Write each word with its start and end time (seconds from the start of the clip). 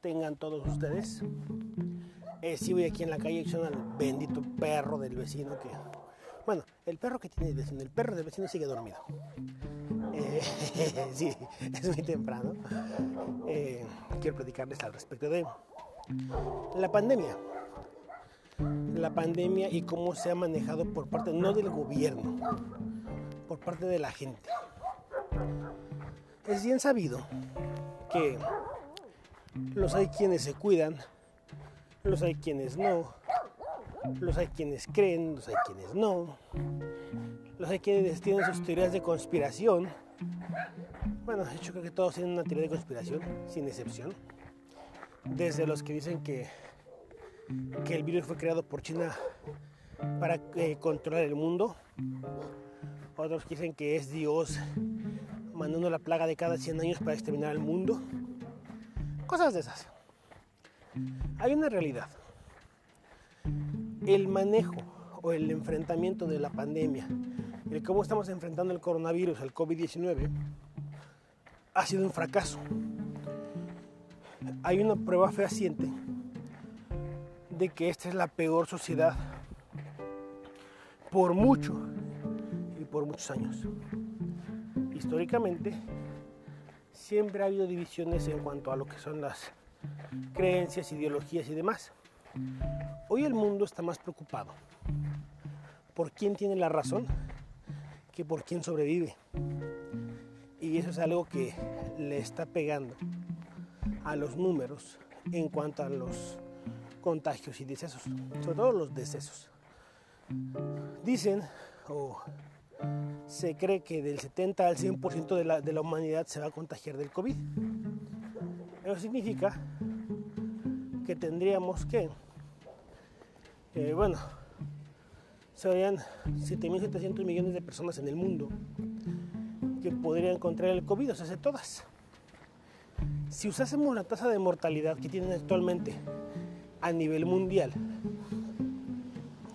tengan 0.00 0.36
todos 0.36 0.66
ustedes. 0.66 1.22
Eh, 2.42 2.56
sí 2.56 2.72
voy 2.72 2.84
aquí 2.84 3.02
en 3.02 3.10
la 3.10 3.18
calle 3.18 3.44
son 3.48 3.66
al 3.66 3.74
bendito 3.98 4.42
perro 4.58 4.98
del 4.98 5.16
vecino 5.16 5.58
que... 5.58 5.68
Bueno, 6.46 6.62
el 6.86 6.98
perro 6.98 7.18
que 7.18 7.28
tiene 7.28 7.50
el 7.50 7.56
vecino, 7.56 7.80
el 7.82 7.90
perro 7.90 8.14
del 8.14 8.24
vecino 8.24 8.48
sigue 8.48 8.66
dormido. 8.66 8.96
Eh, 10.14 10.40
sí, 11.14 11.30
es 11.60 11.88
muy 11.88 12.02
temprano. 12.02 12.54
Eh, 13.46 13.84
quiero 14.20 14.36
platicarles 14.36 14.78
al 14.82 14.92
respecto 14.92 15.28
de 15.28 15.44
la 16.76 16.90
pandemia. 16.90 17.36
La 18.94 19.10
pandemia 19.10 19.68
y 19.70 19.82
cómo 19.82 20.14
se 20.14 20.30
ha 20.30 20.34
manejado 20.34 20.84
por 20.86 21.08
parte, 21.08 21.32
no 21.32 21.52
del 21.52 21.70
gobierno, 21.70 22.36
por 23.46 23.58
parte 23.60 23.86
de 23.86 23.98
la 23.98 24.10
gente. 24.10 24.48
Es 26.46 26.64
bien 26.64 26.80
sabido 26.80 27.20
que 28.10 28.38
los 29.74 29.94
hay 29.94 30.08
quienes 30.08 30.42
se 30.42 30.54
cuidan, 30.54 30.96
los 32.04 32.22
hay 32.22 32.34
quienes 32.34 32.76
no, 32.76 33.14
los 34.20 34.36
hay 34.36 34.48
quienes 34.48 34.86
creen, 34.86 35.36
los 35.36 35.48
hay 35.48 35.54
quienes 35.66 35.94
no, 35.94 36.36
los 37.58 37.68
hay 37.68 37.78
quienes 37.78 38.20
tienen 38.20 38.44
sus 38.46 38.64
teorías 38.64 38.92
de 38.92 39.02
conspiración. 39.02 39.88
Bueno, 41.24 41.44
de 41.44 41.54
hecho 41.54 41.72
creo 41.72 41.82
que 41.82 41.90
todos 41.90 42.14
tienen 42.14 42.32
una 42.32 42.44
teoría 42.44 42.64
de 42.64 42.70
conspiración, 42.70 43.20
sin 43.46 43.66
excepción. 43.66 44.14
Desde 45.24 45.66
los 45.66 45.82
que 45.82 45.92
dicen 45.92 46.22
que, 46.22 46.48
que 47.84 47.94
el 47.94 48.02
virus 48.02 48.24
fue 48.24 48.36
creado 48.36 48.62
por 48.62 48.82
China 48.82 49.14
para 50.20 50.40
eh, 50.54 50.76
controlar 50.80 51.24
el 51.24 51.34
mundo, 51.34 51.76
otros 53.16 53.44
que 53.44 53.50
dicen 53.50 53.74
que 53.74 53.96
es 53.96 54.10
Dios 54.10 54.58
mandando 55.52 55.90
la 55.90 55.98
plaga 55.98 56.26
de 56.26 56.36
cada 56.36 56.56
100 56.56 56.80
años 56.80 56.98
para 56.98 57.14
exterminar 57.14 57.52
el 57.52 57.58
mundo. 57.58 58.00
Cosas 59.28 59.52
de 59.52 59.60
esas. 59.60 59.86
Hay 61.38 61.52
una 61.52 61.68
realidad. 61.68 62.08
El 64.06 64.26
manejo 64.26 64.76
o 65.20 65.32
el 65.32 65.50
enfrentamiento 65.50 66.26
de 66.26 66.38
la 66.38 66.48
pandemia, 66.48 67.06
el 67.70 67.82
cómo 67.82 68.00
estamos 68.00 68.30
enfrentando 68.30 68.72
el 68.72 68.80
coronavirus, 68.80 69.42
el 69.42 69.52
COVID-19, 69.52 70.30
ha 71.74 71.84
sido 71.84 72.06
un 72.06 72.10
fracaso. 72.10 72.58
Hay 74.62 74.80
una 74.80 74.96
prueba 74.96 75.30
fehaciente 75.30 75.86
de 77.50 77.68
que 77.68 77.90
esta 77.90 78.08
es 78.08 78.14
la 78.14 78.28
peor 78.28 78.66
sociedad 78.66 79.14
por 81.10 81.34
mucho 81.34 81.78
y 82.80 82.84
por 82.86 83.04
muchos 83.04 83.30
años. 83.30 83.58
Históricamente, 84.94 85.74
siempre 86.98 87.42
ha 87.42 87.46
habido 87.46 87.66
divisiones 87.66 88.26
en 88.28 88.40
cuanto 88.40 88.72
a 88.72 88.76
lo 88.76 88.84
que 88.84 88.98
son 88.98 89.20
las 89.20 89.52
creencias, 90.34 90.92
ideologías 90.92 91.48
y 91.48 91.54
demás. 91.54 91.92
Hoy 93.08 93.24
el 93.24 93.32
mundo 93.32 93.64
está 93.64 93.82
más 93.82 93.98
preocupado 93.98 94.52
por 95.94 96.10
quién 96.10 96.34
tiene 96.34 96.56
la 96.56 96.68
razón 96.68 97.06
que 98.12 98.24
por 98.24 98.44
quién 98.44 98.62
sobrevive. 98.62 99.16
Y 100.60 100.76
eso 100.76 100.90
es 100.90 100.98
algo 100.98 101.24
que 101.24 101.54
le 101.98 102.18
está 102.18 102.46
pegando 102.46 102.94
a 104.04 104.16
los 104.16 104.36
números 104.36 104.98
en 105.32 105.48
cuanto 105.48 105.84
a 105.84 105.88
los 105.88 106.36
contagios 107.00 107.60
y 107.60 107.64
decesos, 107.64 108.02
sobre 108.02 108.56
todo 108.56 108.72
los 108.72 108.92
decesos. 108.92 109.48
Dicen, 111.04 111.42
o 111.88 112.20
se 113.26 113.56
cree 113.56 113.80
que 113.80 114.02
del 114.02 114.18
70 114.18 114.66
al 114.66 114.76
100% 114.76 115.36
de 115.36 115.44
la, 115.44 115.60
de 115.60 115.72
la 115.72 115.80
humanidad 115.80 116.26
se 116.26 116.40
va 116.40 116.46
a 116.46 116.50
contagiar 116.50 116.96
del 116.96 117.10
COVID. 117.10 117.36
Eso 118.84 118.96
significa 118.96 119.60
que 121.06 121.14
tendríamos 121.16 121.84
que, 121.86 122.08
eh, 123.74 123.92
bueno, 123.94 124.18
serían 125.54 125.96
7.700 126.26 127.24
millones 127.24 127.52
de 127.52 127.60
personas 127.60 127.98
en 127.98 128.08
el 128.08 128.16
mundo 128.16 128.48
que 129.82 129.90
podrían 129.90 130.36
encontrar 130.36 130.70
el 130.70 130.84
COVID, 130.84 131.12
o 131.12 131.14
sea, 131.14 131.36
todas. 131.36 131.84
Si 133.30 133.48
usásemos 133.48 133.94
la 133.94 134.04
tasa 134.04 134.28
de 134.28 134.38
mortalidad 134.38 134.96
que 134.96 135.08
tienen 135.08 135.32
actualmente 135.32 135.94
a 136.80 136.92
nivel 136.92 137.26
mundial, 137.26 137.72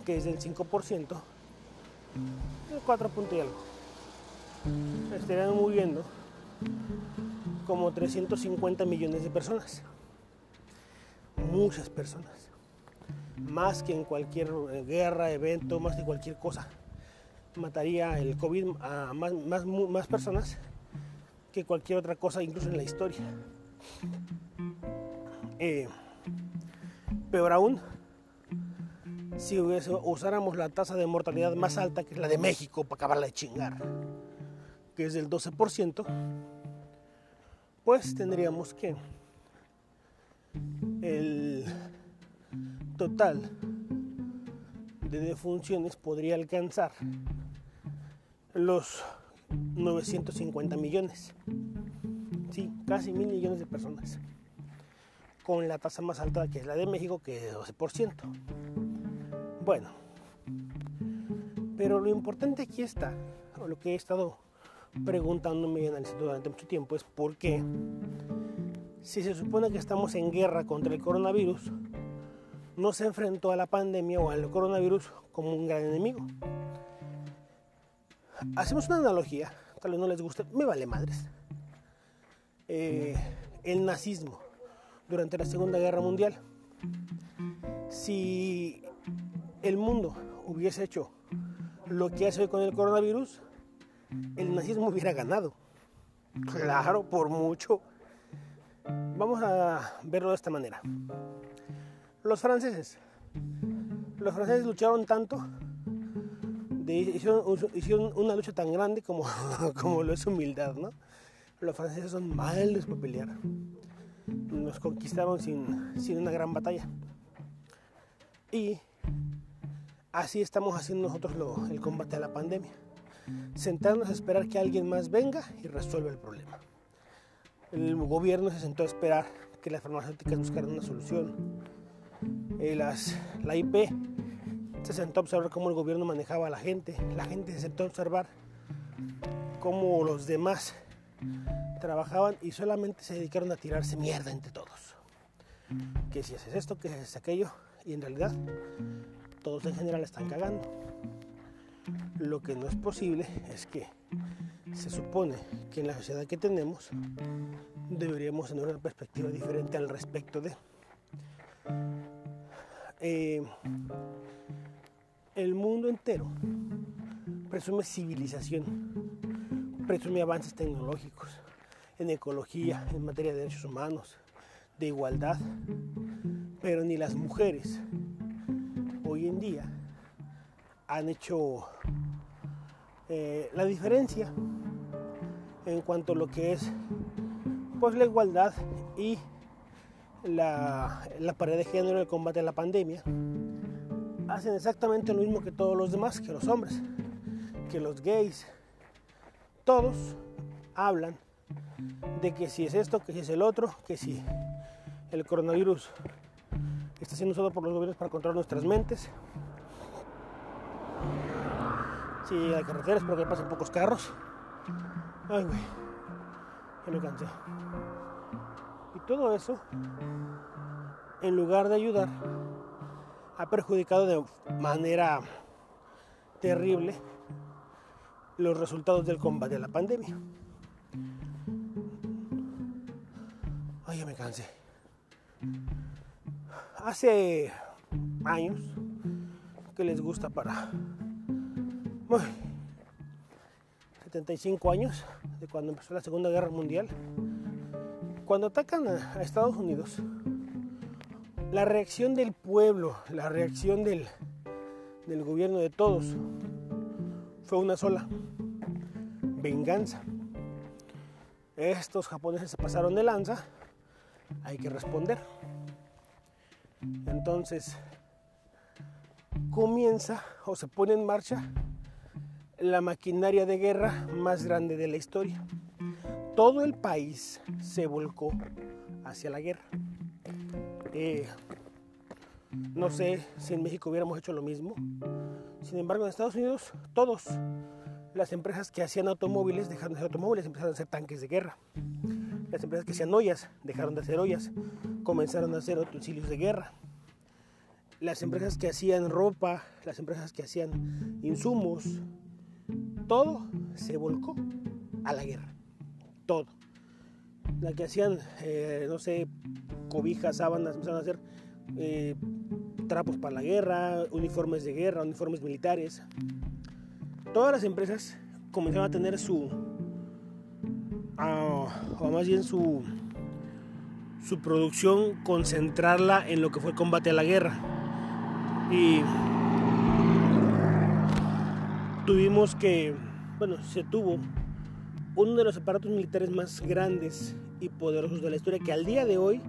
que 0.05 0.17
es 0.17 0.25
del 0.25 0.39
5%, 0.39 1.21
4 2.85 3.09
puntos 3.09 3.37
y 3.37 3.41
algo. 3.41 3.55
Estarían 5.15 5.55
muriendo 5.55 6.03
como 7.65 7.91
350 7.91 8.85
millones 8.85 9.23
de 9.23 9.29
personas. 9.29 9.81
Muchas 11.51 11.89
personas. 11.89 12.49
Más 13.37 13.83
que 13.83 13.93
en 13.93 14.03
cualquier 14.03 14.49
eh, 14.71 14.83
guerra, 14.85 15.31
evento, 15.31 15.79
más 15.79 15.95
que 15.95 16.03
cualquier 16.03 16.37
cosa. 16.37 16.67
Mataría 17.55 18.17
el 18.19 18.37
COVID 18.37 18.77
a 18.81 19.13
más 19.13 20.07
personas 20.07 20.57
que 21.51 21.65
cualquier 21.65 21.99
otra 21.99 22.15
cosa, 22.15 22.41
incluso 22.41 22.69
en 22.69 22.77
la 22.77 22.83
historia. 22.83 23.19
Eh, 25.59 25.87
peor 27.31 27.53
aún, 27.53 27.79
si 29.37 29.59
usáramos 29.59 30.57
la 30.57 30.69
tasa 30.69 30.95
de 30.95 31.05
mortalidad 31.05 31.55
más 31.55 31.77
alta, 31.77 32.03
que 32.03 32.13
es 32.13 32.19
la 32.19 32.27
de 32.27 32.37
México, 32.37 32.83
para 32.83 32.95
acabarla 32.95 33.27
de 33.27 33.33
chingar, 33.33 33.77
que 34.95 35.05
es 35.05 35.13
del 35.13 35.29
12%, 35.29 36.05
pues 37.83 38.15
tendríamos 38.15 38.73
que 38.73 38.95
el 41.01 41.65
total 42.97 43.49
de 45.09 45.19
defunciones 45.19 45.95
podría 45.95 46.35
alcanzar 46.35 46.91
los 48.53 49.03
950 49.75 50.77
millones. 50.77 51.33
Sí, 52.51 52.71
casi 52.87 53.11
mil 53.11 53.27
millones 53.27 53.59
de 53.59 53.65
personas. 53.65 54.19
Con 55.43 55.67
la 55.67 55.77
tasa 55.77 56.01
más 56.01 56.19
alta 56.19 56.47
que 56.47 56.59
es 56.59 56.65
la 56.65 56.75
de 56.75 56.85
México, 56.85 57.19
que 57.19 57.49
es 57.49 57.53
12%. 57.53 58.13
Bueno, 59.65 59.91
pero 61.77 62.01
lo 62.01 62.09
importante 62.09 62.63
aquí 62.63 62.81
está, 62.81 63.13
o 63.57 63.65
lo 63.65 63.79
que 63.79 63.91
he 63.91 63.95
estado 63.95 64.37
preguntándome 65.05 65.81
y 65.81 65.87
analizando 65.87 66.25
durante 66.25 66.49
mucho 66.49 66.67
tiempo, 66.67 66.97
es 66.97 67.05
por 67.05 67.37
qué, 67.37 67.63
si 69.03 69.23
se 69.23 69.33
supone 69.33 69.71
que 69.71 69.77
estamos 69.77 70.15
en 70.15 70.31
guerra 70.31 70.65
contra 70.65 70.93
el 70.93 71.01
coronavirus, 71.01 71.71
no 72.75 72.91
se 72.91 73.05
enfrentó 73.05 73.51
a 73.51 73.55
la 73.55 73.65
pandemia 73.65 74.19
o 74.19 74.31
al 74.31 74.51
coronavirus 74.51 75.13
como 75.31 75.55
un 75.55 75.67
gran 75.67 75.85
enemigo. 75.85 76.27
Hacemos 78.57 78.87
una 78.87 78.97
analogía, 78.97 79.53
tal 79.81 79.91
vez 79.91 79.99
no 80.01 80.07
les 80.07 80.21
guste, 80.21 80.43
me 80.51 80.65
vale 80.65 80.85
madres. 80.85 81.25
Eh, 82.67 83.15
el 83.63 83.85
nazismo 83.85 84.39
durante 85.07 85.37
la 85.37 85.45
Segunda 85.45 85.79
Guerra 85.79 86.01
Mundial. 86.01 86.37
Si 87.87 88.82
el 89.63 89.77
mundo 89.77 90.13
hubiese 90.45 90.83
hecho 90.83 91.09
lo 91.87 92.11
que 92.11 92.27
hace 92.27 92.41
hoy 92.41 92.47
con 92.49 92.61
el 92.61 92.73
coronavirus, 92.73 93.41
el 94.35 94.53
nazismo 94.53 94.87
hubiera 94.87 95.13
ganado. 95.13 95.53
Claro, 96.51 97.03
por 97.03 97.29
mucho. 97.29 97.81
Vamos 99.17 99.41
a 99.41 99.99
verlo 100.03 100.29
de 100.29 100.35
esta 100.35 100.49
manera. 100.49 100.81
Los 102.23 102.41
franceses. 102.41 102.97
Los 104.17 104.33
franceses 104.33 104.65
lucharon 104.65 105.05
tanto, 105.05 105.45
hicieron, 106.87 108.11
una 108.15 108.35
lucha 108.35 108.53
tan 108.53 108.71
grande 108.71 109.01
como, 109.01 109.25
como 109.81 110.03
lo 110.03 110.13
es 110.13 110.25
humildad, 110.25 110.75
¿no? 110.75 110.93
Los 111.59 111.75
franceses 111.75 112.11
son 112.11 112.35
malos 112.35 112.85
para 112.85 113.01
pelear. 113.01 113.29
Nos 114.27 114.79
conquistaron 114.79 115.39
sin, 115.39 115.99
sin 115.99 116.19
una 116.19 116.31
gran 116.31 116.53
batalla. 116.53 116.87
Y 118.51 118.77
Así 120.13 120.41
estamos 120.43 120.75
haciendo 120.75 121.07
nosotros 121.07 121.33
el 121.71 121.81
combate 121.81 122.17
a 122.17 122.19
la 122.19 122.31
pandemia. 122.31 122.69
Sentarnos 123.55 124.09
a 124.09 124.11
esperar 124.11 124.47
que 124.47 124.59
alguien 124.59 124.87
más 124.87 125.09
venga 125.09 125.41
y 125.63 125.67
resuelva 125.67 126.11
el 126.11 126.19
problema. 126.19 126.59
El 127.71 127.95
gobierno 127.95 128.51
se 128.51 128.59
sentó 128.59 128.83
a 128.83 128.85
esperar 128.85 129.25
que 129.59 129.71
las 129.71 129.81
farmacéuticas 129.81 130.37
buscaran 130.37 130.69
una 130.69 130.83
solución. 130.83 131.63
Eh, 132.59 132.75
las, 132.75 133.17
la 133.43 133.55
IP 133.55 133.89
se 134.83 134.93
sentó 134.93 135.19
a 135.19 135.23
observar 135.23 135.49
cómo 135.49 135.69
el 135.69 135.75
gobierno 135.75 136.05
manejaba 136.05 136.45
a 136.45 136.51
la 136.51 136.59
gente. 136.59 136.95
La 137.15 137.25
gente 137.25 137.51
se 137.51 137.61
sentó 137.61 137.81
a 137.81 137.87
observar 137.87 138.27
cómo 139.59 140.03
los 140.03 140.27
demás 140.27 140.75
trabajaban 141.81 142.35
y 142.39 142.51
solamente 142.51 143.03
se 143.03 143.15
dedicaron 143.15 143.51
a 143.51 143.55
tirarse 143.55 143.97
mierda 143.97 144.31
entre 144.31 144.51
todos. 144.51 144.93
Que 146.11 146.21
si 146.21 146.35
haces 146.35 146.53
esto, 146.53 146.77
que 146.77 146.89
si 146.89 146.93
haces 146.93 147.15
aquello. 147.15 147.49
Y 147.83 147.93
en 147.93 148.01
realidad 148.01 148.31
todos 149.43 149.65
en 149.65 149.75
general 149.75 150.01
están 150.03 150.27
cagando. 150.29 150.61
Lo 152.17 152.41
que 152.41 152.55
no 152.55 152.67
es 152.67 152.75
posible 152.75 153.27
es 153.53 153.67
que 153.67 153.87
se 154.73 154.89
supone 154.89 155.35
que 155.71 155.81
en 155.81 155.87
la 155.87 155.93
sociedad 155.93 156.25
que 156.25 156.37
tenemos 156.37 156.89
deberíamos 157.89 158.49
tener 158.49 158.65
una 158.65 158.79
perspectiva 158.79 159.29
diferente 159.29 159.77
al 159.77 159.89
respecto 159.89 160.41
de... 160.41 160.55
Eh, 163.01 163.43
el 165.35 165.55
mundo 165.55 165.89
entero 165.89 166.31
presume 167.49 167.83
civilización, 167.83 168.63
presume 169.85 170.21
avances 170.21 170.55
tecnológicos 170.55 171.29
en 171.99 172.09
ecología, 172.09 172.87
en 172.93 173.03
materia 173.03 173.33
de 173.33 173.39
derechos 173.39 173.65
humanos, 173.65 174.15
de 174.79 174.87
igualdad, 174.87 175.37
pero 176.61 176.85
ni 176.85 176.95
las 176.97 177.13
mujeres 177.13 177.81
en 179.33 179.39
día 179.39 179.63
han 180.87 181.09
hecho 181.09 181.65
eh, 183.09 183.49
la 183.53 183.65
diferencia 183.65 184.31
en 185.65 185.81
cuanto 185.81 186.13
a 186.13 186.15
lo 186.15 186.27
que 186.27 186.53
es 186.53 186.71
pues 187.79 187.95
la 187.95 188.05
igualdad 188.05 188.53
y 188.95 189.17
la, 190.23 191.07
la 191.19 191.33
pared 191.33 191.57
de 191.57 191.65
género 191.65 191.95
en 191.95 192.01
el 192.01 192.07
combate 192.07 192.41
a 192.41 192.43
la 192.43 192.51
pandemia 192.51 193.03
hacen 194.27 194.53
exactamente 194.53 195.13
lo 195.13 195.21
mismo 195.21 195.41
que 195.41 195.51
todos 195.51 195.75
los 195.75 195.91
demás, 195.91 196.21
que 196.21 196.31
los 196.31 196.47
hombres, 196.47 196.81
que 197.69 197.79
los 197.79 198.01
gays, 198.01 198.45
todos 199.63 200.15
hablan 200.75 201.17
de 202.21 202.33
que 202.33 202.49
si 202.49 202.65
es 202.65 202.73
esto, 202.73 202.99
que 202.99 203.13
si 203.13 203.19
es 203.19 203.29
el 203.29 203.41
otro, 203.41 203.75
que 203.87 203.97
si 203.97 204.23
el 205.11 205.25
coronavirus 205.25 205.89
está 207.03 207.15
siendo 207.15 207.33
usado 207.33 207.51
por 207.51 207.63
los 207.63 207.73
gobiernos 207.73 207.97
para 207.97 208.09
controlar 208.09 208.35
nuestras 208.35 208.63
mentes. 208.63 209.09
Si 212.27 212.35
hay 212.35 212.63
carreteras, 212.63 213.01
espero 213.01 213.17
que 213.17 213.25
pasen 213.25 213.49
pocos 213.49 213.69
carros. 213.69 214.13
Ay, 215.29 215.43
güey, 215.43 215.59
ya 216.85 216.91
me 216.91 216.99
cansé. 216.99 217.25
Y 218.95 218.99
todo 218.99 219.35
eso, 219.35 219.59
en 221.21 221.35
lugar 221.35 221.67
de 221.67 221.75
ayudar, 221.75 222.07
ha 223.37 223.49
perjudicado 223.49 224.05
de 224.07 224.23
manera 224.59 225.19
terrible 226.39 226.99
los 228.37 228.57
resultados 228.57 229.05
del 229.05 229.17
combate 229.17 229.57
a 229.57 229.59
la 229.59 229.67
pandemia. 229.67 230.17
Ay, 233.85 233.99
ya 233.99 234.05
me 234.05 234.15
cansé. 234.15 234.49
Hace 236.77 237.51
años 238.25 238.59
que 239.75 239.83
les 239.83 240.01
gusta 240.01 240.29
para 240.29 240.71
75 244.03 244.69
años 244.71 245.03
de 245.39 245.47
cuando 245.47 245.71
empezó 245.71 245.93
la 245.93 246.01
Segunda 246.01 246.29
Guerra 246.29 246.49
Mundial. 246.49 246.87
Cuando 248.25 248.47
atacan 248.47 248.87
a 248.87 249.21
Estados 249.21 249.55
Unidos, 249.55 249.97
la 251.51 251.65
reacción 251.65 252.13
del 252.13 252.33
pueblo, 252.33 252.97
la 253.09 253.29
reacción 253.29 253.83
del, 253.83 254.07
del 255.07 255.23
gobierno 255.23 255.57
de 255.57 255.69
todos 255.69 256.15
fue 257.43 257.57
una 257.57 257.75
sola, 257.77 258.07
venganza. 259.21 260.01
Estos 261.57 262.07
japoneses 262.07 262.51
se 262.51 262.57
pasaron 262.57 262.95
de 262.95 263.03
lanza, 263.03 263.45
hay 264.43 264.57
que 264.57 264.69
responder. 264.69 265.19
Entonces 267.07 267.77
comienza 269.51 270.23
o 270.45 270.55
se 270.55 270.67
pone 270.67 270.93
en 270.93 271.05
marcha 271.05 271.51
la 272.59 272.81
maquinaria 272.81 273.45
de 273.45 273.57
guerra 273.57 274.07
más 274.13 274.45
grande 274.45 274.77
de 274.77 274.87
la 274.87 274.97
historia. 274.97 275.45
Todo 276.35 276.63
el 276.63 276.73
país 276.73 277.41
se 277.61 277.87
volcó 277.87 278.31
hacia 279.03 279.29
la 279.29 279.41
guerra. 279.41 279.63
Eh, 280.93 281.27
no 282.73 282.89
sé 282.89 283.25
si 283.37 283.53
en 283.53 283.63
México 283.63 283.89
hubiéramos 283.89 284.17
hecho 284.17 284.33
lo 284.33 284.41
mismo. 284.41 284.75
Sin 285.63 285.79
embargo, 285.79 286.05
en 286.05 286.09
Estados 286.09 286.35
Unidos, 286.35 286.71
todos 286.93 287.27
las 288.13 288.31
empresas 288.33 288.71
que 288.71 288.83
hacían 288.83 289.07
automóviles 289.07 289.69
dejaron 289.69 289.93
de 289.93 289.99
hacer 289.99 290.05
automóviles, 290.05 290.45
empezaron 290.45 290.71
a 290.71 290.73
hacer 290.73 290.87
tanques 290.87 291.21
de 291.21 291.27
guerra. 291.27 291.57
Las 292.53 292.63
empresas 292.63 292.85
que 292.85 292.91
hacían 292.91 293.11
ollas 293.11 293.49
dejaron 293.63 293.95
de 293.95 294.01
hacer 294.01 294.19
ollas, 294.19 294.51
comenzaron 295.01 295.55
a 295.55 295.57
hacer 295.57 295.79
utensilios 295.79 296.29
de 296.29 296.37
guerra. 296.37 296.71
Las 297.99 298.21
empresas 298.21 298.59
que 298.59 298.69
hacían 298.69 299.09
ropa, 299.09 299.63
las 299.85 299.97
empresas 299.97 300.31
que 300.33 300.43
hacían 300.43 301.19
insumos, 301.23 301.83
todo 303.07 303.47
se 303.73 303.97
volcó 303.97 304.35
a 305.03 305.13
la 305.13 305.25
guerra. 305.25 305.51
Todo. 306.27 306.45
La 307.59 307.73
que 307.73 307.85
hacían, 307.85 308.19
eh, 308.43 308.85
no 308.87 308.99
sé, 308.99 309.27
cobijas, 309.89 310.37
sábanas, 310.37 310.75
empezaron 310.75 310.99
a 310.99 311.01
hacer 311.01 311.19
eh, 311.75 312.13
trapos 312.87 313.17
para 313.17 313.33
la 313.33 313.41
guerra, 313.41 314.03
uniformes 314.11 314.63
de 314.63 314.73
guerra, 314.73 315.01
uniformes 315.01 315.41
militares. 315.41 316.03
Todas 317.33 317.51
las 317.51 317.63
empresas 317.63 318.15
comenzaron 318.51 318.85
a 318.85 318.91
tener 318.91 319.17
su, 319.17 319.49
o 321.17 322.09
más 322.11 322.27
bien 322.27 322.43
su, 322.43 322.83
su 324.23 324.39
producción, 324.39 325.15
concentrarla 325.23 326.27
en 326.27 326.41
lo 326.41 326.51
que 326.51 326.59
fue 326.59 326.71
el 326.71 326.75
combate 326.75 327.09
a 327.09 327.13
la 327.13 327.23
guerra. 327.23 327.59
Y 328.71 329.01
tuvimos 332.05 332.55
que, 332.55 332.95
bueno, 333.37 333.61
se 333.63 333.83
tuvo 333.83 334.17
uno 335.15 335.35
de 335.35 335.43
los 335.43 335.57
aparatos 335.57 335.91
militares 335.91 336.31
más 336.31 336.61
grandes 336.61 337.35
y 337.59 337.69
poderosos 337.69 338.21
de 338.21 338.29
la 338.29 338.35
historia 338.35 338.59
que 338.59 338.73
al 338.73 338.85
día 338.85 339.05
de 339.05 339.17
hoy 339.17 339.41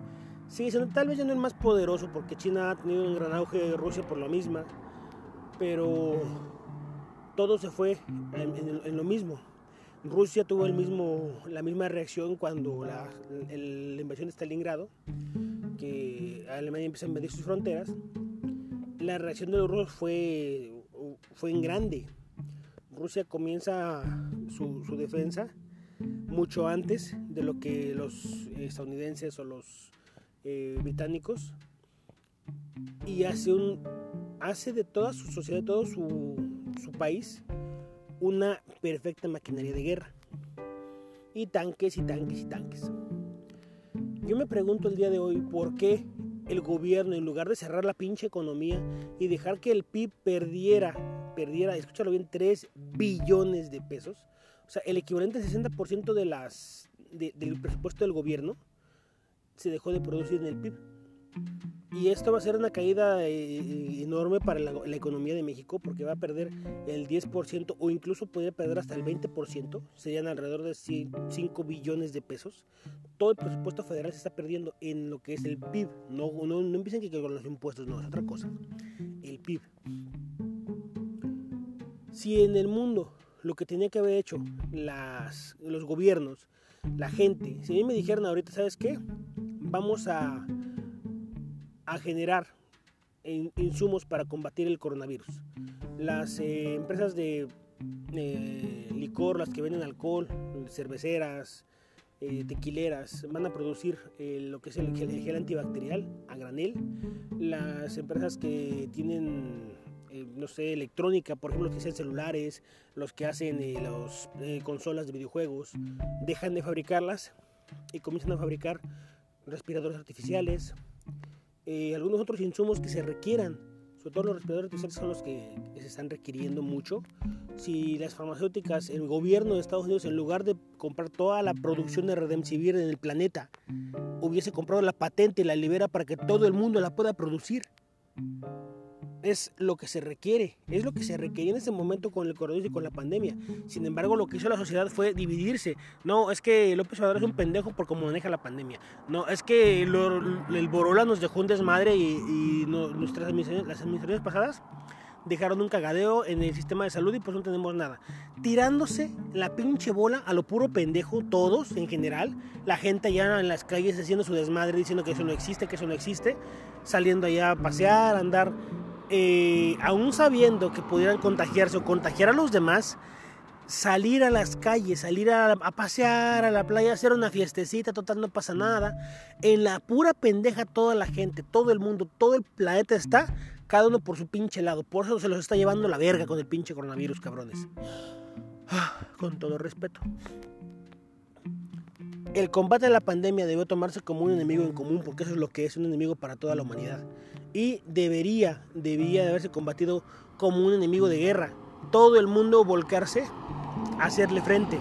sigue 0.49 0.71
siendo 0.71 0.93
tal 0.93 1.09
vez 1.09 1.19
ya 1.19 1.25
no 1.25 1.33
el 1.33 1.39
más 1.39 1.55
poderoso 1.55 2.11
porque 2.13 2.37
China 2.37 2.71
ha 2.71 2.77
tenido 2.77 3.05
un 3.05 3.15
gran 3.15 3.33
auge 3.33 3.59
de 3.59 3.77
Rusia 3.77 4.03
por 4.03 4.19
la 4.19 4.29
misma, 4.29 4.65
pero 5.59 6.21
todo 7.35 7.59
se 7.59 7.71
fue 7.71 7.99
en, 8.35 8.97
lo 8.97 9.05
mismo. 9.05 9.39
Rusia 10.05 10.45
tuvo 10.45 10.67
el 10.67 10.75
mismo, 10.75 11.33
la 11.49 11.63
misma 11.63 11.89
reacción 11.89 12.37
cuando 12.37 12.85
la, 12.85 13.09
la 13.49 14.01
invasión 14.01 14.27
de 14.29 14.33
Stalingrado, 14.33 14.89
que 15.79 16.47
Alemania 16.51 16.87
empieza 16.87 17.07
a 17.07 17.09
invadir 17.09 17.31
sus 17.31 17.45
fronteras. 17.45 17.93
La 18.99 19.19
reacción 19.19 19.51
de 19.51 19.59
los 19.59 19.71
rusos 19.71 19.93
fue, 19.93 20.73
fue 21.35 21.51
en 21.51 21.63
grande. 21.63 22.07
Rusia 22.95 23.25
comienza 23.25 24.05
su, 24.51 24.85
su 24.85 24.97
defensa 24.97 25.53
mucho 25.99 26.69
antes 26.69 27.17
de 27.29 27.43
lo 27.43 27.59
que 27.59 27.95
los 27.95 28.47
estadounidenses 28.59 29.39
o 29.39 29.45
los 29.45 29.91
eh, 30.45 30.77
británicos 30.83 31.53
y 33.07 33.25
hace, 33.25 33.53
un, 33.53 33.83
hace 34.41 34.73
de 34.73 34.85
toda 34.85 35.13
su 35.13 35.31
sociedad, 35.31 35.61
de 35.61 35.67
todo 35.67 35.87
su, 35.87 36.37
su 36.83 36.93
país, 36.93 37.43
una 38.25 38.63
perfecta 38.81 39.29
maquinaria 39.29 39.75
de 39.75 39.83
guerra. 39.83 40.15
Y 41.35 41.49
tanques 41.49 41.99
y 41.99 42.03
tanques 42.03 42.41
y 42.41 42.45
tanques. 42.47 42.91
Yo 44.27 44.35
me 44.35 44.47
pregunto 44.47 44.89
el 44.89 44.97
día 44.97 45.11
de 45.11 45.19
hoy 45.19 45.43
por 45.43 45.77
qué 45.77 46.07
el 46.49 46.63
gobierno, 46.63 47.15
en 47.15 47.27
lugar 47.27 47.51
de 47.51 47.57
cerrar 47.57 47.85
la 47.85 47.93
pinche 47.93 48.27
economía 48.27 48.83
y 49.19 49.29
dejar 49.29 49.61
que 49.61 49.73
el 49.73 49.85
PIB 49.85 50.11
perdiera, 50.23 51.33
perdiera, 51.37 51.77
escúchalo 51.77 52.13
bien, 52.13 52.27
3 52.31 52.69
billones 52.97 53.71
de 53.71 53.83
pesos, 53.83 54.17
o 54.67 54.71
sea, 54.71 54.81
el 54.87 54.97
equivalente 54.97 55.39
al 55.39 55.45
60% 55.45 56.15
de 56.15 56.25
las, 56.25 56.89
del 57.11 57.61
presupuesto 57.61 58.05
del 58.05 58.13
gobierno, 58.13 58.57
se 59.57 59.69
dejó 59.69 59.93
de 59.93 60.01
producir 60.01 60.41
en 60.41 60.47
el 60.47 60.57
PIB. 60.57 60.75
Y 61.95 62.09
esto 62.09 62.33
va 62.33 62.39
a 62.39 62.41
ser 62.41 62.57
una 62.57 62.71
caída 62.71 63.25
eh, 63.25 64.03
enorme 64.03 64.41
para 64.41 64.59
la, 64.59 64.97
economía 64.97 65.35
de 65.35 65.45
México 65.45 65.79
porque 65.79 66.05
va 66.05 66.13
a 66.13 66.17
perder 66.17 66.51
el 66.89 67.07
10% 67.07 67.77
o 67.79 67.91
incluso 67.91 68.27
podría 68.27 68.51
perder 68.51 68.81
hasta 68.81 68.97
el 68.97 69.05
20%, 69.05 69.81
serían 69.95 70.27
alrededor 70.27 70.63
de 70.63 70.75
5 70.75 71.65
billones 71.65 72.13
de 72.13 72.21
pesos. 72.21 72.65
Todo 73.17 73.31
el 73.31 73.37
presupuesto 73.37 73.85
federal 73.85 74.11
se 74.11 74.19
está 74.19 74.35
perdiendo 74.35 74.75
en 74.81 75.09
lo 75.09 75.21
que 75.21 75.35
es 75.35 75.45
el 75.45 75.57
PIB. 75.57 75.89
No, 76.11 76.33
no, 76.45 76.63
no 76.63 76.83
que 76.83 77.11
con 77.23 77.33
los 77.33 77.45
impuestos, 77.45 77.87
no, 77.87 78.01
es 78.01 78.07
otra 78.07 78.23
cosa. 78.23 78.51
El 79.23 79.39
PIB. 79.39 79.61
Si 82.11 82.43
en 82.43 82.57
el 82.57 82.67
mundo 82.67 83.13
lo 83.43 83.55
que 83.55 83.67
tenía 83.67 83.89
que 83.89 84.01
haber 84.01 84.15
hecho 84.15 84.39
las, 84.73 85.57
los 85.61 85.85
gobiernos, 85.85 86.49
la 86.97 87.09
gente, 87.09 87.59
si 87.63 87.73
a 87.73 87.77
mí 87.77 87.85
me 87.85 87.95
dijeran 87.95 88.27
ahorita, 88.27 88.51
¿sabes 88.51 88.77
qué? 88.77 88.99
Vamos 89.37 90.09
a 90.09 90.45
a 91.87 91.99
generar 91.99 92.47
insumos 93.25 94.05
para 94.05 94.25
combatir 94.25 94.67
el 94.67 94.79
coronavirus. 94.79 95.41
Las 95.99 96.39
eh, 96.41 96.75
empresas 96.75 97.15
de 97.15 97.49
eh, 98.13 98.89
licor, 98.95 99.39
las 99.39 99.49
que 99.49 99.63
venden 99.63 99.83
alcohol, 99.83 100.29
cerveceras, 100.69 101.65
eh, 102.21 102.45
tequileras, 102.45 103.27
van 103.31 103.47
a 103.47 103.53
producir 103.53 103.99
lo 104.19 104.61
que 104.61 104.71
es 104.71 104.77
el, 104.77 104.95
gel 104.97 105.37
antibacterial 105.37 106.07
a 106.29 106.37
granel. 106.37 106.75
Las 107.39 107.97
empresas 107.97 108.37
que 108.37 108.89
tienen 108.93 109.75
eh, 110.15 110.25
no 110.37 110.47
sé, 110.47 110.73
electrónica, 110.73 111.35
por 111.35 111.51
ejemplo, 111.51 111.69
los 111.69 111.75
que 111.75 111.81
hacen 111.81 111.97
celulares, 111.97 112.63
los 112.95 113.13
que 113.13 113.27
hacen 113.27 113.61
eh, 113.61 113.75
las 113.83 114.29
consolas 114.63 115.07
de 115.07 115.13
videojuegos, 115.13 115.73
dejan 116.25 116.55
de 116.55 116.63
fabricarlas 116.63 117.33
y 117.93 117.99
comienzan 117.99 118.31
a 118.31 118.39
fabricar 118.39 118.81
respiradores 119.45 119.99
artificiales, 119.99 120.73
algunos 121.67 122.21
otros 122.21 122.41
insumos 122.41 122.81
que 122.81 122.89
se 122.89 123.03
requieran 123.03 123.59
sobre 124.05 124.13
todo 124.17 124.25
los 124.25 124.37
respiradores 124.37 124.67
artificiales 124.67 124.95
son 124.97 125.09
los 125.09 125.23
que 125.23 125.81
se 125.81 125.87
están 125.87 126.11
requiriendo 126.11 126.61
mucho. 126.61 127.03
Si 127.57 127.97
las 127.97 128.15
farmacéuticas, 128.15 128.91
el 128.91 129.07
gobierno 129.07 129.55
de 129.55 129.61
Estados 129.61 129.87
Unidos, 129.87 130.05
en 130.05 130.15
lugar 130.15 130.45
de 130.45 130.57
comprar 130.77 131.09
toda 131.09 131.41
la 131.41 131.55
producción 131.55 132.07
de 132.07 132.15
Redemsivir 132.15 132.77
en 132.77 132.91
el 132.91 132.99
planeta, 132.99 133.49
hubiese 134.21 134.53
comprado 134.53 134.83
la 134.83 134.93
patente 134.93 135.41
y 135.41 135.47
la 135.47 135.57
libera 135.57 135.89
para 135.89 136.05
que 136.05 136.19
todo 136.19 136.47
el 136.47 136.53
mundo 136.53 136.83
la 136.83 136.95
pueda 136.95 137.15
producir, 137.15 137.63
es 139.23 139.53
lo 139.57 139.77
que 139.77 139.87
se 139.87 140.01
requiere, 140.01 140.59
es 140.69 140.85
lo 140.85 140.93
que 140.93 141.03
se 141.03 141.17
requería 141.17 141.53
en 141.53 141.57
ese 141.57 141.71
momento 141.71 142.11
con 142.11 142.27
el 142.27 142.35
coronavirus 142.35 142.71
y 142.71 142.73
con 142.73 142.83
la 142.85 142.91
pandemia. 142.91 143.37
Sin 143.67 143.87
embargo, 143.87 144.17
lo 144.17 144.27
que 144.27 144.37
hizo 144.37 144.49
la 144.49 144.57
sociedad 144.57 144.87
fue 144.89 145.15
dividirse. 145.15 145.77
No, 146.05 146.31
es 146.31 146.41
que 146.41 146.75
López 146.77 146.99
Obrador 147.01 147.19
es 147.19 147.23
un 147.23 147.33
pendejo 147.33 147.73
por 147.73 147.87
cómo 147.87 148.07
maneja 148.07 148.29
la 148.29 148.43
pandemia. 148.43 148.81
No, 149.09 149.27
es 149.27 149.43
que 149.43 149.83
el 149.83 150.69
Borola 150.69 151.05
nos 151.05 151.21
dejó 151.21 151.41
un 151.41 151.47
desmadre 151.47 151.97
y, 151.97 152.65
nuestras 152.67 153.29
administraciones, 153.29 153.67
las 153.67 153.81
administraciones 153.81 154.25
pasadas 154.25 154.63
dejaron 155.25 155.61
un 155.61 155.69
cagadeo 155.69 156.25
en 156.25 156.43
el 156.43 156.55
sistema 156.55 156.85
de 156.85 156.91
salud 156.91 157.15
y 157.15 157.21
pues 157.21 157.35
no 157.35 157.43
tenemos 157.43 157.75
nada. 157.75 158.01
Tirándose 158.43 159.11
la 159.33 159.57
pinche 159.57 159.91
bola 159.91 160.19
a 160.19 160.35
lo 160.35 160.43
puro 160.43 160.69
pendejo, 160.69 161.23
todos 161.23 161.73
en 161.77 161.89
general. 161.89 162.35
La 162.67 162.77
gente 162.77 163.09
allá 163.09 163.41
en 163.41 163.49
las 163.49 163.65
calles 163.65 163.99
haciendo 163.99 164.25
su 164.25 164.35
desmadre, 164.35 164.77
diciendo 164.77 165.05
que 165.05 165.13
eso 165.13 165.25
no 165.25 165.33
existe, 165.33 165.67
que 165.67 165.77
eso 165.77 165.87
no 165.87 165.95
existe. 165.95 166.37
Saliendo 166.83 167.27
allá 167.27 167.53
a 167.53 167.57
pasear, 167.57 168.17
a 168.17 168.19
andar 168.19 168.53
eh, 169.17 169.79
aún 169.81 170.13
sabiendo 170.13 170.73
que 170.73 170.83
pudieran 170.83 171.19
contagiarse 171.19 171.77
o 171.77 171.85
contagiar 171.85 172.31
a 172.31 172.33
los 172.33 172.51
demás, 172.51 172.99
salir 173.69 174.25
a 174.25 174.31
las 174.31 174.57
calles, 174.57 175.01
salir 175.01 175.31
a, 175.31 175.55
pasear 175.55 176.45
a 176.45 176.51
la 176.51 176.67
playa, 176.67 176.93
hacer 176.93 177.13
una 177.13 177.31
fiestecita, 177.31 177.93
total 177.93 178.21
no 178.21 178.29
pasa 178.29 178.55
nada. 178.55 178.93
En 179.41 179.63
la 179.63 179.79
pura 179.79 180.15
pendeja 180.15 180.65
toda 180.65 180.97
la 180.97 181.07
gente, 181.07 181.45
todo 181.45 181.71
el 181.71 181.79
mundo, 181.79 182.09
todo 182.19 182.35
el 182.35 182.43
planeta 182.43 182.97
está, 182.97 183.33
cada 183.69 183.87
uno 183.87 184.01
por 184.01 184.19
su 184.19 184.27
pinche 184.27 184.63
lado. 184.63 184.83
Por 184.83 185.07
eso 185.07 185.21
se 185.21 185.29
los 185.29 185.39
está 185.39 185.55
llevando 185.55 185.87
la 185.87 185.97
verga 185.97 186.27
con 186.27 186.41
el 186.41 186.47
pinche 186.47 186.75
coronavirus, 186.75 187.21
cabrones. 187.21 187.69
Ah, 188.69 188.99
con 189.17 189.39
todo 189.39 189.59
respeto. 189.59 190.01
El 192.35 192.51
combate 192.51 192.87
a 192.87 192.91
la 192.91 193.01
pandemia 193.01 193.47
debió 193.47 193.65
tomarse 193.65 194.01
como 194.01 194.23
un 194.23 194.33
enemigo 194.33 194.65
en 194.65 194.73
común, 194.73 195.03
porque 195.05 195.23
eso 195.23 195.35
es 195.35 195.39
lo 195.39 195.47
que 195.47 195.67
es 195.67 195.77
un 195.77 195.85
enemigo 195.85 196.17
para 196.17 196.35
toda 196.35 196.57
la 196.57 196.63
humanidad 196.63 197.05
y 197.55 197.81
debería, 197.87 198.67
debía 198.75 199.23
de 199.23 199.31
haberse 199.31 199.49
combatido 199.49 200.03
como 200.37 200.67
un 200.67 200.75
enemigo 200.75 201.09
de 201.09 201.19
guerra. 201.19 201.55
Todo 201.91 202.19
el 202.19 202.27
mundo 202.27 202.65
volcarse 202.65 203.25
a 203.99 204.05
hacerle 204.05 204.43
frente, 204.43 204.79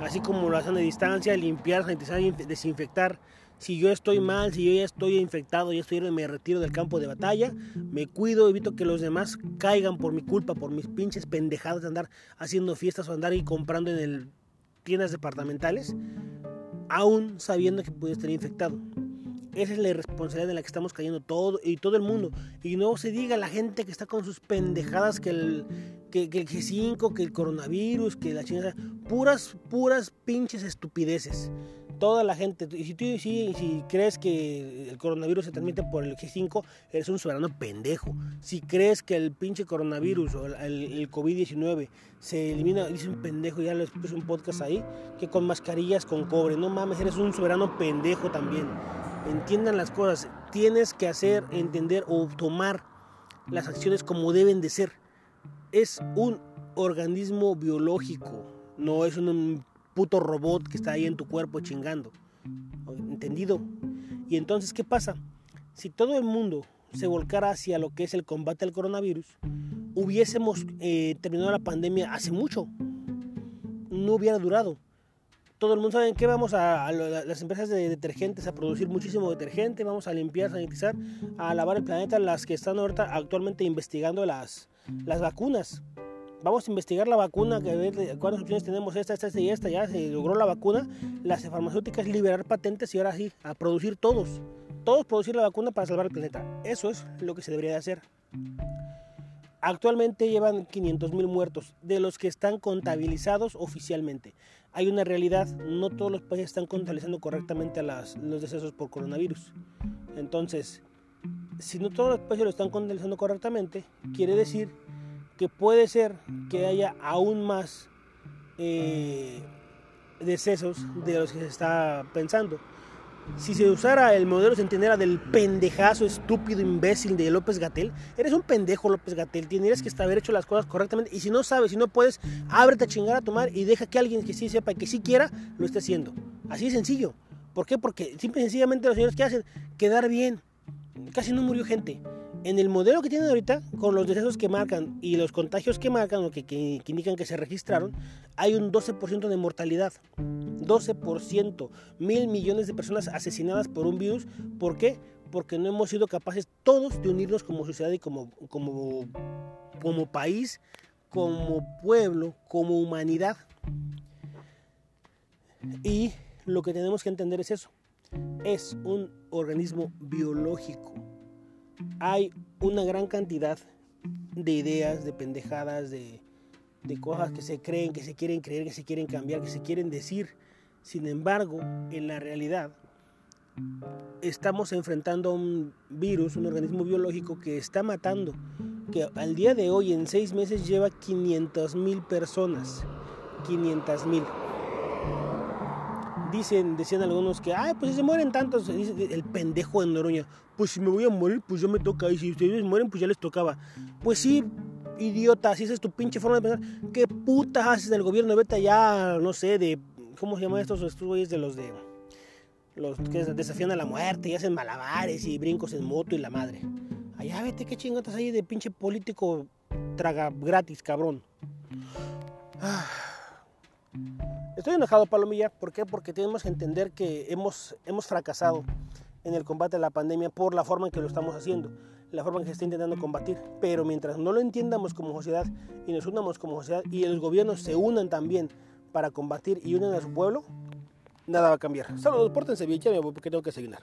así 0.00 0.20
como 0.20 0.50
lo 0.50 0.58
hacen 0.58 0.74
de 0.74 0.82
distancia, 0.82 1.36
limpiar, 1.36 1.82
sanitizar 1.82 2.20
desinfectar. 2.20 3.18
Si 3.58 3.78
yo 3.78 3.90
estoy 3.90 4.20
mal, 4.20 4.52
si 4.52 4.64
yo 4.64 4.72
ya 4.72 4.84
estoy 4.84 5.18
infectado, 5.18 5.72
ya 5.72 5.80
estoy, 5.80 6.00
me 6.10 6.26
retiro 6.26 6.60
del 6.60 6.72
campo 6.72 7.00
de 7.00 7.06
batalla, 7.06 7.54
me 7.74 8.06
cuido, 8.06 8.48
evito 8.48 8.74
que 8.74 8.84
los 8.84 9.00
demás 9.00 9.38
caigan 9.58 9.98
por 9.98 10.12
mi 10.12 10.22
culpa, 10.22 10.54
por 10.54 10.72
mis 10.72 10.88
pinches 10.88 11.26
pendejadas 11.26 11.82
de 11.82 11.88
andar 11.88 12.10
haciendo 12.36 12.74
fiestas 12.74 13.08
o 13.08 13.12
andar 13.12 13.32
y 13.32 13.44
comprando 13.44 13.92
en 13.92 13.98
el, 13.98 14.28
tiendas 14.82 15.12
departamentales, 15.12 15.94
aún 16.88 17.38
sabiendo 17.38 17.82
que 17.84 17.92
pude 17.92 18.12
estar 18.12 18.28
infectado. 18.28 18.78
Esa 19.54 19.74
es 19.74 19.78
la 19.78 19.90
irresponsabilidad 19.90 20.48
en 20.48 20.54
la 20.54 20.62
que 20.62 20.66
estamos 20.66 20.94
cayendo 20.94 21.20
todo 21.20 21.60
y 21.62 21.76
todo 21.76 21.96
el 21.96 22.02
mundo. 22.02 22.30
Y 22.62 22.76
no 22.76 22.96
se 22.96 23.10
diga 23.10 23.36
la 23.36 23.48
gente 23.48 23.84
que 23.84 23.90
está 23.90 24.06
con 24.06 24.24
sus 24.24 24.40
pendejadas 24.40 25.20
que 25.20 25.28
el, 25.28 25.66
que, 26.10 26.30
que 26.30 26.40
el 26.40 26.48
G5, 26.48 27.12
que 27.12 27.22
el 27.22 27.32
coronavirus, 27.32 28.16
que 28.16 28.32
la 28.32 28.44
chingada. 28.44 28.74
Puras, 29.08 29.56
puras 29.68 30.10
pinches 30.24 30.62
estupideces. 30.62 31.50
Toda 31.98 32.24
la 32.24 32.34
gente. 32.34 32.66
Y 32.72 32.84
si 32.84 32.94
tú 32.94 33.04
si, 33.18 33.84
crees 33.90 34.18
que 34.18 34.88
el 34.88 34.96
coronavirus 34.96 35.44
se 35.44 35.52
transmite 35.52 35.82
por 35.82 36.02
el 36.02 36.16
G5, 36.16 36.64
eres 36.90 37.10
un 37.10 37.18
soberano 37.18 37.50
pendejo. 37.58 38.16
Si 38.40 38.62
crees 38.62 39.02
que 39.02 39.16
el 39.16 39.32
pinche 39.32 39.66
coronavirus 39.66 40.34
o 40.34 40.46
el, 40.46 40.54
el 40.54 41.10
COVID-19 41.10 41.88
se 42.18 42.52
elimina, 42.54 42.86
dice 42.86 43.10
un 43.10 43.20
pendejo, 43.20 43.60
ya 43.60 43.74
lo 43.74 43.84
puse 43.84 44.14
un 44.14 44.26
podcast 44.26 44.62
ahí, 44.62 44.82
que 45.18 45.28
con 45.28 45.44
mascarillas 45.44 46.06
con 46.06 46.24
cobre. 46.24 46.56
No 46.56 46.70
mames, 46.70 46.98
eres 47.00 47.16
un 47.16 47.34
soberano 47.34 47.76
pendejo 47.76 48.30
también 48.30 48.66
entiendan 49.26 49.76
las 49.76 49.90
cosas. 49.90 50.28
Tienes 50.50 50.94
que 50.94 51.08
hacer, 51.08 51.44
entender 51.50 52.04
o 52.08 52.26
tomar 52.26 52.84
las 53.50 53.68
acciones 53.68 54.02
como 54.02 54.32
deben 54.32 54.60
de 54.60 54.70
ser. 54.70 54.92
Es 55.72 56.00
un 56.16 56.38
organismo 56.74 57.56
biológico, 57.56 58.46
no 58.76 59.04
es 59.04 59.16
un 59.16 59.64
puto 59.94 60.20
robot 60.20 60.68
que 60.68 60.76
está 60.76 60.92
ahí 60.92 61.06
en 61.06 61.16
tu 61.16 61.26
cuerpo 61.26 61.60
chingando. 61.60 62.12
¿Entendido? 62.88 63.60
Y 64.28 64.36
entonces, 64.36 64.72
¿qué 64.72 64.84
pasa? 64.84 65.14
Si 65.74 65.90
todo 65.90 66.16
el 66.16 66.24
mundo 66.24 66.64
se 66.92 67.06
volcara 67.06 67.50
hacia 67.50 67.78
lo 67.78 67.90
que 67.90 68.04
es 68.04 68.14
el 68.14 68.24
combate 68.24 68.64
al 68.64 68.72
coronavirus, 68.72 69.26
hubiésemos 69.94 70.66
eh, 70.80 71.16
terminado 71.20 71.50
la 71.50 71.58
pandemia 71.58 72.12
hace 72.12 72.32
mucho. 72.32 72.66
No 73.90 74.14
hubiera 74.14 74.38
durado 74.38 74.78
todo 75.62 75.74
el 75.74 75.78
mundo 75.78 75.92
sabe 75.92 76.12
que 76.14 76.26
vamos 76.26 76.54
a, 76.54 76.90
las 76.90 77.40
empresas 77.40 77.68
de 77.68 77.88
detergentes 77.88 78.48
a 78.48 78.52
producir 78.52 78.88
muchísimo 78.88 79.30
detergente, 79.30 79.84
vamos 79.84 80.08
a 80.08 80.12
limpiar, 80.12 80.50
sanitizar, 80.50 80.96
a 81.38 81.54
lavar 81.54 81.76
el 81.76 81.84
planeta, 81.84 82.18
las 82.18 82.46
que 82.46 82.54
están 82.54 82.80
actualmente 82.80 83.62
investigando 83.62 84.26
las, 84.26 84.68
las 85.04 85.20
vacunas. 85.20 85.80
Vamos 86.42 86.66
a 86.66 86.70
investigar 86.72 87.06
la 87.06 87.14
vacuna, 87.14 87.60
que 87.60 87.76
ver 87.76 88.18
cuántas 88.18 88.42
opciones 88.42 88.64
tenemos, 88.64 88.96
esta, 88.96 89.14
esta, 89.14 89.28
esta 89.28 89.38
y 89.38 89.50
esta, 89.50 89.68
ya 89.68 89.86
se 89.86 90.08
logró 90.08 90.34
la 90.34 90.46
vacuna, 90.46 90.88
las 91.22 91.48
farmacéuticas 91.48 92.08
liberar 92.08 92.44
patentes 92.44 92.92
y 92.96 92.98
ahora 92.98 93.12
sí, 93.12 93.30
a 93.44 93.54
producir 93.54 93.96
todos, 93.96 94.40
todos 94.82 95.06
producir 95.06 95.36
la 95.36 95.42
vacuna 95.42 95.70
para 95.70 95.86
salvar 95.86 96.06
el 96.06 96.12
planeta. 96.12 96.44
Eso 96.64 96.90
es 96.90 97.06
lo 97.20 97.36
que 97.36 97.42
se 97.42 97.52
debería 97.52 97.70
de 97.70 97.76
hacer. 97.76 98.02
Actualmente 99.64 100.28
llevan 100.28 100.66
500.000 100.66 101.28
muertos, 101.28 101.72
de 101.82 102.00
los 102.00 102.18
que 102.18 102.26
están 102.26 102.58
contabilizados 102.58 103.54
oficialmente. 103.54 104.34
Hay 104.72 104.88
una 104.88 105.04
realidad, 105.04 105.46
no 105.46 105.88
todos 105.88 106.10
los 106.10 106.20
países 106.20 106.46
están 106.46 106.66
contabilizando 106.66 107.20
correctamente 107.20 107.80
las, 107.80 108.16
los 108.16 108.42
decesos 108.42 108.72
por 108.72 108.90
coronavirus. 108.90 109.52
Entonces, 110.16 110.82
si 111.60 111.78
no 111.78 111.90
todos 111.90 112.10
los 112.10 112.18
países 112.18 112.42
lo 112.42 112.50
están 112.50 112.70
contabilizando 112.70 113.16
correctamente, 113.16 113.84
quiere 114.16 114.34
decir 114.34 114.68
que 115.38 115.48
puede 115.48 115.86
ser 115.86 116.16
que 116.50 116.66
haya 116.66 116.96
aún 117.00 117.44
más 117.44 117.88
eh, 118.58 119.40
decesos 120.18 120.88
de 121.04 121.20
los 121.20 121.32
que 121.32 121.38
se 121.38 121.46
está 121.46 122.04
pensando 122.12 122.58
si 123.36 123.54
se 123.54 123.70
usara 123.70 124.14
el 124.14 124.26
modelo 124.26 124.54
centinela 124.54 124.96
del 124.96 125.18
pendejazo 125.18 126.04
estúpido 126.04 126.60
imbécil 126.60 127.16
de 127.16 127.30
López 127.30 127.58
Gatel, 127.58 127.92
eres 128.16 128.32
un 128.32 128.42
pendejo 128.42 128.88
López 128.88 129.14
Gatel, 129.14 129.48
tendrías 129.48 129.82
que 129.82 129.90
haber 130.02 130.18
hecho 130.18 130.32
las 130.32 130.46
cosas 130.46 130.66
correctamente 130.66 131.10
y 131.14 131.20
si 131.20 131.30
no 131.30 131.42
sabes, 131.42 131.70
si 131.70 131.76
no 131.76 131.88
puedes, 131.88 132.20
ábrete 132.48 132.84
a 132.84 132.86
chingar 132.86 133.16
a 133.16 133.20
tomar 133.20 133.54
y 133.56 133.64
deja 133.64 133.86
que 133.86 133.98
alguien 133.98 134.24
que 134.24 134.34
sí 134.34 134.48
sepa 134.48 134.72
y 134.72 134.74
que 134.74 134.86
sí 134.86 135.00
quiera 135.00 135.30
lo 135.58 135.66
esté 135.66 135.78
haciendo. 135.78 136.12
Así 136.48 136.66
de 136.66 136.72
sencillo. 136.72 137.14
¿Por 137.54 137.66
qué? 137.66 137.78
Porque 137.78 138.16
simple 138.18 138.40
y 138.40 138.44
sencillamente 138.44 138.86
los 138.86 138.94
señores 138.94 139.16
que 139.16 139.24
hacen 139.24 139.44
quedar 139.76 140.08
bien. 140.08 140.40
Casi 141.12 141.32
no 141.32 141.42
murió 141.42 141.64
gente 141.64 142.00
en 142.44 142.58
el 142.58 142.68
modelo 142.68 143.02
que 143.02 143.08
tienen 143.08 143.28
ahorita, 143.28 143.62
con 143.78 143.94
los 143.94 144.06
decesos 144.06 144.36
que 144.36 144.48
marcan 144.48 144.98
y 145.00 145.16
los 145.16 145.32
contagios 145.32 145.78
que 145.78 145.90
marcan 145.90 146.24
o 146.24 146.30
que, 146.30 146.44
indican 146.86 147.16
que 147.16 147.24
se 147.24 147.36
registraron, 147.36 147.92
hay 148.36 148.54
un 148.54 148.72
12% 148.72 149.28
de 149.28 149.36
mortalidad. 149.36 149.92
12%. 150.16 151.70
Mil 151.98 152.28
millones 152.28 152.66
de 152.66 152.74
personas 152.74 153.08
asesinadas 153.08 153.68
por 153.68 153.86
un 153.86 153.98
virus. 153.98 154.26
¿Por 154.58 154.76
qué? 154.76 154.98
Porque 155.30 155.58
no 155.58 155.68
hemos 155.68 155.90
sido 155.90 156.06
capaces 156.08 156.48
todos 156.62 157.00
de 157.00 157.08
unirnos 157.08 157.44
como 157.44 157.64
sociedad 157.64 157.92
y 157.92 157.98
como, 157.98 158.30
como, 158.48 159.06
como 159.80 160.10
país, 160.10 160.60
como 161.10 161.64
pueblo, 161.82 162.34
como 162.48 162.80
humanidad. 162.80 163.36
Y 165.84 166.12
lo 166.44 166.62
que 166.62 166.72
tenemos 166.72 167.02
que 167.02 167.08
entender 167.08 167.40
es 167.40 167.52
eso. 167.52 167.70
Es 168.44 168.76
un 168.84 169.10
organismo 169.30 169.92
biológico 170.00 171.11
hay 172.00 172.30
una 172.60 172.84
gran 172.84 173.06
cantidad 173.06 173.58
de 174.34 174.52
ideas, 174.52 175.04
de 175.04 175.12
pendejadas, 175.12 175.90
de, 175.90 176.20
cosas 177.00 177.30
que 177.30 177.42
se 177.42 177.60
creen, 177.60 177.92
que 177.92 178.02
se 178.02 178.14
quieren 178.14 178.40
creer, 178.40 178.64
que 178.64 178.72
se 178.72 178.84
quieren 178.84 179.06
cambiar, 179.06 179.40
que 179.40 179.48
se 179.48 179.62
quieren 179.62 179.90
decir. 179.90 180.30
Sin 180.82 181.06
embargo, 181.06 181.60
en 181.90 182.08
la 182.08 182.18
realidad, 182.18 182.72
estamos 184.20 184.72
enfrentando 184.72 185.30
a 185.30 185.34
un 185.34 185.72
virus, 185.90 186.36
un 186.36 186.46
organismo 186.46 186.84
biológico 186.84 187.38
que 187.38 187.56
está 187.56 187.82
matando, 187.82 188.34
que 188.90 189.08
al 189.14 189.34
día 189.34 189.54
de 189.54 189.70
hoy, 189.70 189.92
en 189.92 190.06
seis 190.06 190.32
meses, 190.32 190.66
lleva 190.66 190.90
500 190.90 191.76
mil 191.76 192.02
personas. 192.02 192.84
500 193.46 194.06
mil. 194.06 194.22
Dicen, 196.32 196.76
decían 196.76 197.02
algunos 197.02 197.40
que, 197.40 197.54
ay, 197.54 197.74
pues 197.78 197.92
si 197.92 197.96
se 197.98 198.02
mueren 198.02 198.32
tantos, 198.32 198.68
el 198.68 199.22
pendejo 199.24 199.82
de 199.82 199.86
Noroña, 199.86 200.26
pues 200.56 200.70
si 200.70 200.80
me 200.80 200.88
voy 200.88 201.04
a 201.04 201.10
morir, 201.10 201.40
pues 201.46 201.60
yo 201.60 201.68
me 201.68 201.78
toca, 201.78 202.10
y 202.10 202.18
si 202.18 202.32
ustedes 202.32 202.64
mueren, 202.64 202.90
pues 202.90 203.00
ya 203.00 203.06
les 203.06 203.18
tocaba. 203.18 203.58
Pues 204.02 204.18
sí, 204.18 204.42
idiota, 204.98 205.54
si 205.54 205.64
esa 205.64 205.74
es 205.74 205.80
tu 205.80 205.90
pinche 205.90 206.18
forma 206.18 206.40
de 206.40 206.42
pensar, 206.42 206.90
¿qué 206.92 207.06
putas 207.06 207.66
haces 207.66 207.90
del 207.90 208.02
gobierno? 208.02 208.34
Vete 208.34 208.56
allá, 208.56 209.18
no 209.20 209.32
sé, 209.32 209.58
de, 209.58 209.78
¿cómo 210.18 210.36
se 210.36 210.42
llaman 210.42 210.60
estos, 210.60 210.82
estos 210.82 211.06
güeyes 211.06 211.28
de 211.28 211.38
los 211.38 211.54
de, 211.54 211.72
los 212.74 212.98
que 212.98 213.24
desafían 213.24 213.70
a 213.70 213.76
la 213.76 213.84
muerte 213.84 214.30
y 214.30 214.34
hacen 214.34 214.54
malabares 214.54 215.26
y 215.26 215.38
brincos 215.38 215.72
en 215.74 215.84
moto 215.84 216.14
y 216.14 216.18
la 216.18 216.30
madre? 216.30 216.62
Allá 217.18 217.42
vete, 217.42 217.64
qué 217.66 217.76
chingotas 217.76 218.14
ahí 218.14 218.30
de 218.30 218.42
pinche 218.42 218.70
político 218.70 219.46
traga 219.96 220.32
gratis, 220.34 220.82
cabrón. 220.82 221.22
Ah. 222.60 222.86
Estoy 224.62 224.74
enojado, 224.74 225.06
Palomilla. 225.06 225.48
¿Por 225.48 225.72
qué? 225.72 225.84
Porque 225.84 226.12
tenemos 226.12 226.44
que 226.44 226.48
entender 226.48 226.92
que 226.92 227.26
hemos, 227.30 227.74
hemos 227.84 228.06
fracasado 228.06 228.62
en 229.24 229.34
el 229.34 229.42
combate 229.42 229.74
a 229.74 229.80
la 229.80 229.90
pandemia 229.90 230.30
por 230.30 230.54
la 230.54 230.62
forma 230.62 230.86
en 230.86 230.92
que 230.92 231.00
lo 231.00 231.08
estamos 231.08 231.34
haciendo, 231.34 231.72
la 232.12 232.22
forma 232.22 232.38
en 232.38 232.44
que 232.44 232.50
se 232.50 232.52
está 232.52 232.64
intentando 232.66 232.96
combatir. 232.96 233.36
Pero 233.60 233.84
mientras 233.84 234.18
no 234.18 234.30
lo 234.30 234.38
entiendamos 234.38 234.94
como 234.94 235.14
sociedad 235.14 235.46
y 235.88 235.92
nos 235.92 236.06
unamos 236.06 236.38
como 236.38 236.58
sociedad 236.58 236.84
y 236.92 237.04
los 237.06 237.18
gobiernos 237.18 237.60
se 237.60 237.74
unan 237.74 238.08
también 238.08 238.50
para 238.92 239.10
combatir 239.10 239.60
y 239.64 239.74
unen 239.74 239.94
a 239.94 240.00
su 240.00 240.12
pueblo, 240.12 240.44
nada 241.26 241.48
va 241.48 241.56
a 241.56 241.58
cambiar. 241.58 241.98
Saludos, 241.98 242.30
pórtense 242.30 242.64
bien, 242.64 242.78
ya 242.78 242.92
me 242.92 243.00
voy 243.00 243.10
porque 243.10 243.30
tengo 243.30 243.42
que 243.42 243.50
desayunar. 243.50 243.82